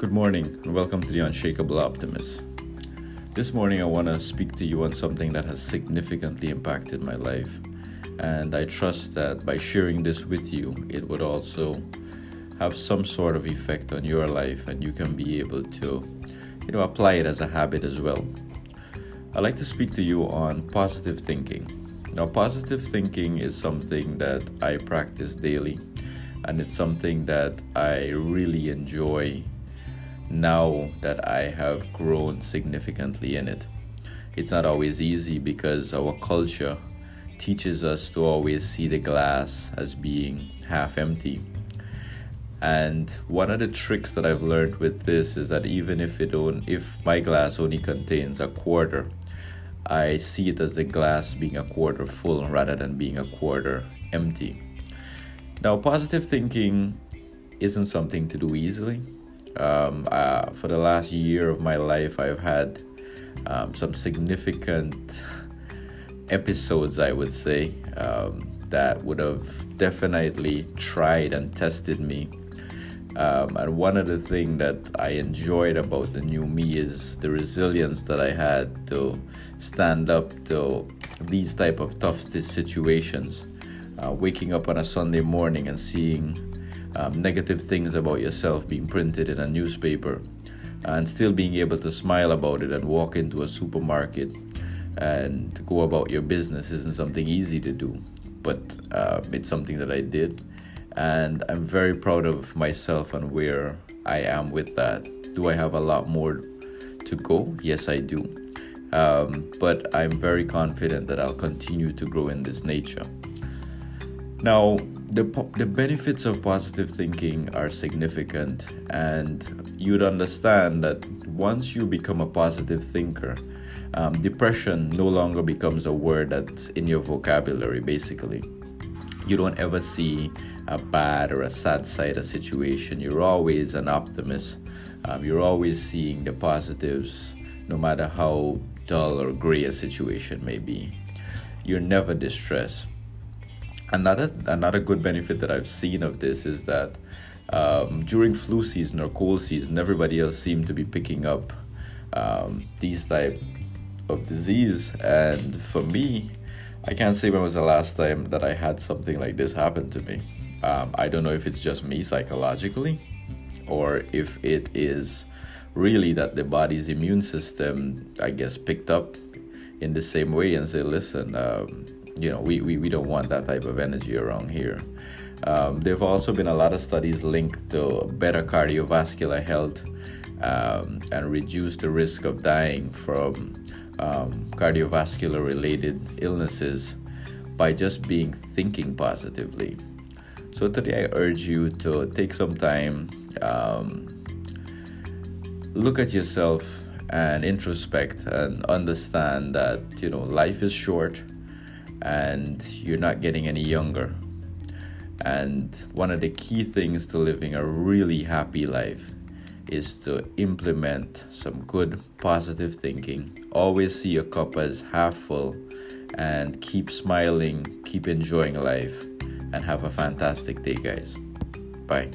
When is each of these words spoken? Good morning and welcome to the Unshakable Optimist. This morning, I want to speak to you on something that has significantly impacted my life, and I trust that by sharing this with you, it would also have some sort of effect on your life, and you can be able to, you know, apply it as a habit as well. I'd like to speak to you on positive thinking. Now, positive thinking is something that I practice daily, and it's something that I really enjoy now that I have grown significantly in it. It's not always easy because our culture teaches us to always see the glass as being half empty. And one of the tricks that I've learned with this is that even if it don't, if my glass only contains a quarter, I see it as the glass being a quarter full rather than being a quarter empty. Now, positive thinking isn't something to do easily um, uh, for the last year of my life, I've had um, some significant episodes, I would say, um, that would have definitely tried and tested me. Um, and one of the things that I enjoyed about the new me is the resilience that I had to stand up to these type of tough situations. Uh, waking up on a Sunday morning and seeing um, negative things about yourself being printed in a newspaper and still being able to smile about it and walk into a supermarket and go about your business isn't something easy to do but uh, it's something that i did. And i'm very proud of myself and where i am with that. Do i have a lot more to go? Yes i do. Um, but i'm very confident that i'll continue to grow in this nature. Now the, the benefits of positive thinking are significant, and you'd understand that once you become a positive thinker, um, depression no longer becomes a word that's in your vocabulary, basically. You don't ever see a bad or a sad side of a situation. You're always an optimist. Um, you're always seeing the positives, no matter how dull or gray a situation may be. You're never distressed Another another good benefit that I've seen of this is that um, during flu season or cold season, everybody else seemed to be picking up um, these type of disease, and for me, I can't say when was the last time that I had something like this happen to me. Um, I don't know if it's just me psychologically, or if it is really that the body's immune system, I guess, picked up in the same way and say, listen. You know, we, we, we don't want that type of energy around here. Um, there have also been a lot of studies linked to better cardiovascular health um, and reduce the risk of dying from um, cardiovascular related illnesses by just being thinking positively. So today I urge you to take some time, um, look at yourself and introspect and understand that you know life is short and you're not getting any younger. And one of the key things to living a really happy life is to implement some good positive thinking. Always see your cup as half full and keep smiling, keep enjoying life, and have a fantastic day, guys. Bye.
Good 0.00 0.12
morning 0.12 0.46
and 0.64 0.72
welcome 0.72 1.02
to 1.02 1.12
the 1.12 1.18
Unshakable 1.18 1.78
Optimist. 1.78 2.42
This 3.34 3.52
morning, 3.52 3.82
I 3.82 3.84
want 3.84 4.08
to 4.08 4.18
speak 4.18 4.56
to 4.56 4.64
you 4.64 4.84
on 4.84 4.94
something 4.94 5.30
that 5.34 5.44
has 5.44 5.60
significantly 5.60 6.48
impacted 6.48 7.02
my 7.02 7.16
life, 7.16 7.50
and 8.18 8.54
I 8.54 8.64
trust 8.64 9.12
that 9.16 9.44
by 9.44 9.58
sharing 9.58 10.02
this 10.02 10.24
with 10.24 10.54
you, 10.54 10.74
it 10.88 11.06
would 11.06 11.20
also 11.20 11.82
have 12.58 12.78
some 12.78 13.04
sort 13.04 13.36
of 13.36 13.44
effect 13.44 13.92
on 13.92 14.02
your 14.02 14.26
life, 14.26 14.68
and 14.68 14.82
you 14.82 14.90
can 14.90 15.14
be 15.14 15.38
able 15.38 15.64
to, 15.64 16.02
you 16.64 16.72
know, 16.72 16.80
apply 16.80 17.16
it 17.16 17.26
as 17.26 17.42
a 17.42 17.46
habit 17.46 17.84
as 17.84 18.00
well. 18.00 18.26
I'd 19.34 19.42
like 19.42 19.56
to 19.56 19.66
speak 19.66 19.92
to 19.96 20.02
you 20.02 20.22
on 20.30 20.66
positive 20.70 21.20
thinking. 21.20 21.66
Now, 22.14 22.24
positive 22.24 22.82
thinking 22.82 23.36
is 23.36 23.54
something 23.54 24.16
that 24.16 24.48
I 24.62 24.78
practice 24.78 25.34
daily, 25.34 25.78
and 26.46 26.58
it's 26.58 26.72
something 26.72 27.26
that 27.26 27.60
I 27.76 28.08
really 28.08 28.70
enjoy 28.70 29.44
now 30.30 30.90
that 31.00 31.28
I 31.28 31.50
have 31.50 31.92
grown 31.92 32.40
significantly 32.40 33.36
in 33.36 33.48
it. 33.48 33.66
It's 34.36 34.52
not 34.52 34.64
always 34.64 35.02
easy 35.02 35.38
because 35.38 35.92
our 35.92 36.16
culture 36.20 36.78
teaches 37.38 37.82
us 37.82 38.10
to 38.10 38.24
always 38.24 38.68
see 38.68 38.86
the 38.86 38.98
glass 38.98 39.72
as 39.76 39.94
being 39.94 40.52
half 40.68 40.98
empty. 40.98 41.44
And 42.62 43.10
one 43.26 43.50
of 43.50 43.58
the 43.58 43.68
tricks 43.68 44.12
that 44.12 44.24
I've 44.24 44.42
learned 44.42 44.76
with 44.76 45.02
this 45.04 45.36
is 45.36 45.48
that 45.48 45.66
even 45.66 46.00
if 46.00 46.20
it 46.20 46.30
don't, 46.30 46.68
if 46.68 47.04
my 47.04 47.18
glass 47.18 47.58
only 47.58 47.78
contains 47.78 48.40
a 48.40 48.48
quarter, 48.48 49.10
I 49.86 50.18
see 50.18 50.50
it 50.50 50.60
as 50.60 50.76
the 50.76 50.84
glass 50.84 51.34
being 51.34 51.56
a 51.56 51.64
quarter 51.64 52.06
full 52.06 52.46
rather 52.46 52.76
than 52.76 52.96
being 52.96 53.18
a 53.18 53.24
quarter 53.24 53.84
empty. 54.12 54.62
Now, 55.64 55.78
positive 55.78 56.26
thinking 56.26 57.00
isn't 57.58 57.86
something 57.86 58.28
to 58.28 58.38
do 58.38 58.54
easily 58.54 59.02
um, 59.56 60.06
uh, 60.10 60.50
for 60.50 60.68
the 60.68 60.78
last 60.78 61.12
year 61.12 61.50
of 61.50 61.60
my 61.60 61.76
life, 61.76 62.20
I've 62.20 62.40
had 62.40 62.82
um, 63.46 63.74
some 63.74 63.94
significant 63.94 65.22
episodes, 66.28 66.98
I 66.98 67.12
would 67.12 67.32
say, 67.32 67.74
um, 67.96 68.50
that 68.66 69.02
would 69.04 69.18
have 69.18 69.76
definitely 69.76 70.66
tried 70.76 71.32
and 71.32 71.54
tested 71.54 72.00
me. 72.00 72.28
Um, 73.16 73.56
and 73.56 73.76
one 73.76 73.96
of 73.96 74.06
the 74.06 74.18
things 74.18 74.58
that 74.58 74.90
I 74.96 75.10
enjoyed 75.10 75.76
about 75.76 76.12
the 76.12 76.20
new 76.20 76.46
me 76.46 76.74
is 76.76 77.18
the 77.18 77.28
resilience 77.28 78.04
that 78.04 78.20
I 78.20 78.30
had 78.30 78.86
to 78.88 79.20
stand 79.58 80.10
up 80.10 80.32
to 80.44 80.86
these 81.22 81.52
type 81.54 81.80
of 81.80 81.98
tough 81.98 82.20
situations. 82.20 83.46
Uh, 83.98 84.12
waking 84.12 84.54
up 84.54 84.68
on 84.68 84.78
a 84.78 84.84
Sunday 84.84 85.20
morning 85.20 85.68
and 85.68 85.78
seeing 85.78 86.50
um, 86.96 87.20
negative 87.20 87.62
things 87.62 87.94
about 87.94 88.20
yourself 88.20 88.68
being 88.68 88.86
printed 88.86 89.28
in 89.28 89.38
a 89.38 89.46
newspaper 89.46 90.20
and 90.84 91.08
still 91.08 91.32
being 91.32 91.54
able 91.56 91.78
to 91.78 91.90
smile 91.90 92.32
about 92.32 92.62
it 92.62 92.72
and 92.72 92.84
walk 92.84 93.16
into 93.16 93.42
a 93.42 93.48
supermarket 93.48 94.34
and 94.96 95.64
go 95.66 95.80
about 95.82 96.10
your 96.10 96.22
business 96.22 96.70
isn't 96.70 96.94
something 96.94 97.28
easy 97.28 97.60
to 97.60 97.72
do 97.72 98.02
but 98.42 98.76
uh, 98.92 99.20
it's 99.32 99.48
something 99.48 99.78
that 99.78 99.90
i 99.90 100.00
did. 100.00 100.44
And 100.96 101.44
i'm 101.48 101.64
very 101.64 101.94
proud 101.94 102.26
of 102.26 102.56
myself 102.56 103.14
and 103.14 103.30
where 103.30 103.76
i 104.06 104.20
am 104.20 104.50
with 104.50 104.74
that. 104.76 105.04
Do 105.34 105.48
i 105.48 105.54
have 105.54 105.74
a 105.74 105.80
lot 105.80 106.08
more 106.08 106.40
to 107.04 107.16
go? 107.16 107.56
Yes 107.62 107.88
i 107.88 107.98
do. 107.98 108.36
Um, 108.92 109.52
but 109.60 109.94
i'm 109.94 110.12
very 110.12 110.44
confident 110.44 111.06
that 111.08 111.20
i'll 111.20 111.34
continue 111.34 111.92
to 111.92 112.04
grow 112.04 112.28
in 112.28 112.42
this 112.42 112.64
nature. 112.64 113.06
Now 114.42 114.78
the, 115.10 115.24
the 115.56 115.66
benefits 115.66 116.24
of 116.24 116.40
positive 116.40 116.90
thinking 116.90 117.52
are 117.54 117.68
significant, 117.68 118.64
and 118.90 119.74
you'd 119.76 120.02
understand 120.02 120.84
that 120.84 121.04
once 121.26 121.74
you 121.74 121.84
become 121.84 122.20
a 122.20 122.26
positive 122.26 122.84
thinker, 122.84 123.34
um, 123.94 124.12
depression 124.22 124.88
no 124.90 125.08
longer 125.08 125.42
becomes 125.42 125.86
a 125.86 125.92
word 125.92 126.30
that's 126.30 126.68
in 126.70 126.86
your 126.86 127.00
vocabulary, 127.00 127.80
basically. 127.80 128.42
You 129.26 129.36
don't 129.36 129.58
ever 129.58 129.80
see 129.80 130.30
a 130.68 130.78
bad 130.78 131.32
or 131.32 131.42
a 131.42 131.50
sad 131.50 131.86
side 131.86 132.12
of 132.12 132.18
a 132.18 132.24
situation. 132.24 133.00
You're 133.00 133.22
always 133.22 133.74
an 133.74 133.88
optimist. 133.88 134.58
Um, 135.06 135.24
you're 135.24 135.40
always 135.40 135.82
seeing 135.82 136.22
the 136.22 136.32
positives, 136.32 137.34
no 137.66 137.76
matter 137.76 138.06
how 138.06 138.60
dull 138.86 139.20
or 139.20 139.32
gray 139.32 139.64
a 139.64 139.72
situation 139.72 140.44
may 140.44 140.58
be. 140.58 140.96
You're 141.64 141.80
never 141.80 142.14
distressed 142.14 142.86
Another 143.92 144.30
another 144.46 144.78
good 144.78 145.02
benefit 145.02 145.40
that 145.40 145.50
I've 145.50 145.68
seen 145.68 146.04
of 146.04 146.20
this 146.20 146.46
is 146.46 146.64
that 146.64 146.96
um, 147.52 148.04
during 148.04 148.34
flu 148.34 148.62
season 148.62 149.00
or 149.00 149.08
cold 149.08 149.42
season, 149.42 149.78
everybody 149.78 150.20
else 150.20 150.38
seemed 150.38 150.68
to 150.68 150.74
be 150.74 150.84
picking 150.84 151.26
up 151.26 151.52
um, 152.12 152.64
these 152.78 153.04
type 153.04 153.42
of 154.08 154.28
disease, 154.28 154.92
and 155.00 155.60
for 155.60 155.82
me, 155.82 156.30
I 156.84 156.94
can't 156.94 157.16
say 157.16 157.30
when 157.30 157.42
was 157.42 157.54
the 157.54 157.62
last 157.62 157.96
time 157.96 158.26
that 158.26 158.44
I 158.44 158.54
had 158.54 158.80
something 158.80 159.18
like 159.18 159.36
this 159.36 159.52
happen 159.52 159.90
to 159.90 160.00
me. 160.00 160.22
Um, 160.62 160.94
I 160.94 161.08
don't 161.08 161.24
know 161.24 161.32
if 161.32 161.46
it's 161.46 161.60
just 161.60 161.82
me 161.82 162.04
psychologically, 162.04 163.00
or 163.66 164.04
if 164.12 164.38
it 164.44 164.68
is 164.74 165.24
really 165.74 166.12
that 166.12 166.36
the 166.36 166.44
body's 166.44 166.88
immune 166.88 167.22
system, 167.22 168.14
I 168.22 168.30
guess, 168.30 168.56
picked 168.56 168.90
up 168.90 169.16
in 169.80 169.94
the 169.94 170.02
same 170.02 170.32
way 170.32 170.54
and 170.54 170.68
say, 170.68 170.82
listen. 170.82 171.34
You 172.18 172.30
know, 172.30 172.40
we, 172.40 172.60
we, 172.60 172.76
we 172.76 172.88
don't 172.88 173.08
want 173.08 173.28
that 173.30 173.46
type 173.46 173.64
of 173.64 173.78
energy 173.78 174.16
around 174.16 174.50
here. 174.50 174.82
Um, 175.44 175.80
there 175.80 175.94
have 175.94 176.02
also 176.02 176.32
been 176.32 176.48
a 176.48 176.54
lot 176.54 176.72
of 176.72 176.80
studies 176.80 177.24
linked 177.24 177.70
to 177.70 178.04
better 178.18 178.42
cardiovascular 178.42 179.42
health 179.42 179.82
um, 180.42 181.00
and 181.12 181.30
reduce 181.30 181.76
the 181.76 181.88
risk 181.88 182.24
of 182.24 182.42
dying 182.42 182.90
from 182.90 183.54
um, 183.98 184.50
cardiovascular 184.56 185.44
related 185.44 186.00
illnesses 186.18 186.96
by 187.56 187.72
just 187.72 188.06
being 188.06 188.32
thinking 188.32 188.94
positively. 188.94 189.76
So 190.52 190.68
today 190.68 191.04
I 191.04 191.16
urge 191.16 191.42
you 191.42 191.70
to 191.70 192.06
take 192.06 192.34
some 192.34 192.56
time, 192.56 193.08
um, 193.40 194.24
look 195.74 195.98
at 195.98 196.12
yourself 196.12 196.80
and 197.10 197.44
introspect 197.44 198.26
and 198.26 198.64
understand 198.66 199.54
that 199.54 199.80
you 200.00 200.08
know 200.08 200.20
life 200.20 200.62
is 200.62 200.72
short 200.72 201.22
and 202.02 202.64
you're 202.64 202.98
not 202.98 203.20
getting 203.20 203.46
any 203.46 203.62
younger. 203.62 204.14
And 205.24 205.76
one 205.92 206.10
of 206.10 206.20
the 206.20 206.30
key 206.30 206.64
things 206.64 207.06
to 207.08 207.18
living 207.18 207.54
a 207.54 207.64
really 207.64 208.22
happy 208.22 208.66
life 208.66 209.10
is 209.68 209.98
to 210.00 210.28
implement 210.36 211.26
some 211.30 211.62
good 211.66 212.00
positive 212.18 212.74
thinking. 212.74 213.46
Always 213.52 214.00
see 214.00 214.08
your 214.10 214.24
cup 214.24 214.56
as 214.56 214.84
half 214.92 215.14
full 215.14 215.54
and 216.14 216.60
keep 216.60 216.90
smiling, 216.90 217.82
keep 217.84 218.08
enjoying 218.08 218.54
life, 218.54 219.02
and 219.52 219.64
have 219.64 219.84
a 219.84 219.90
fantastic 219.90 220.62
day, 220.62 220.74
guys. 220.74 221.16
Bye. 221.86 222.10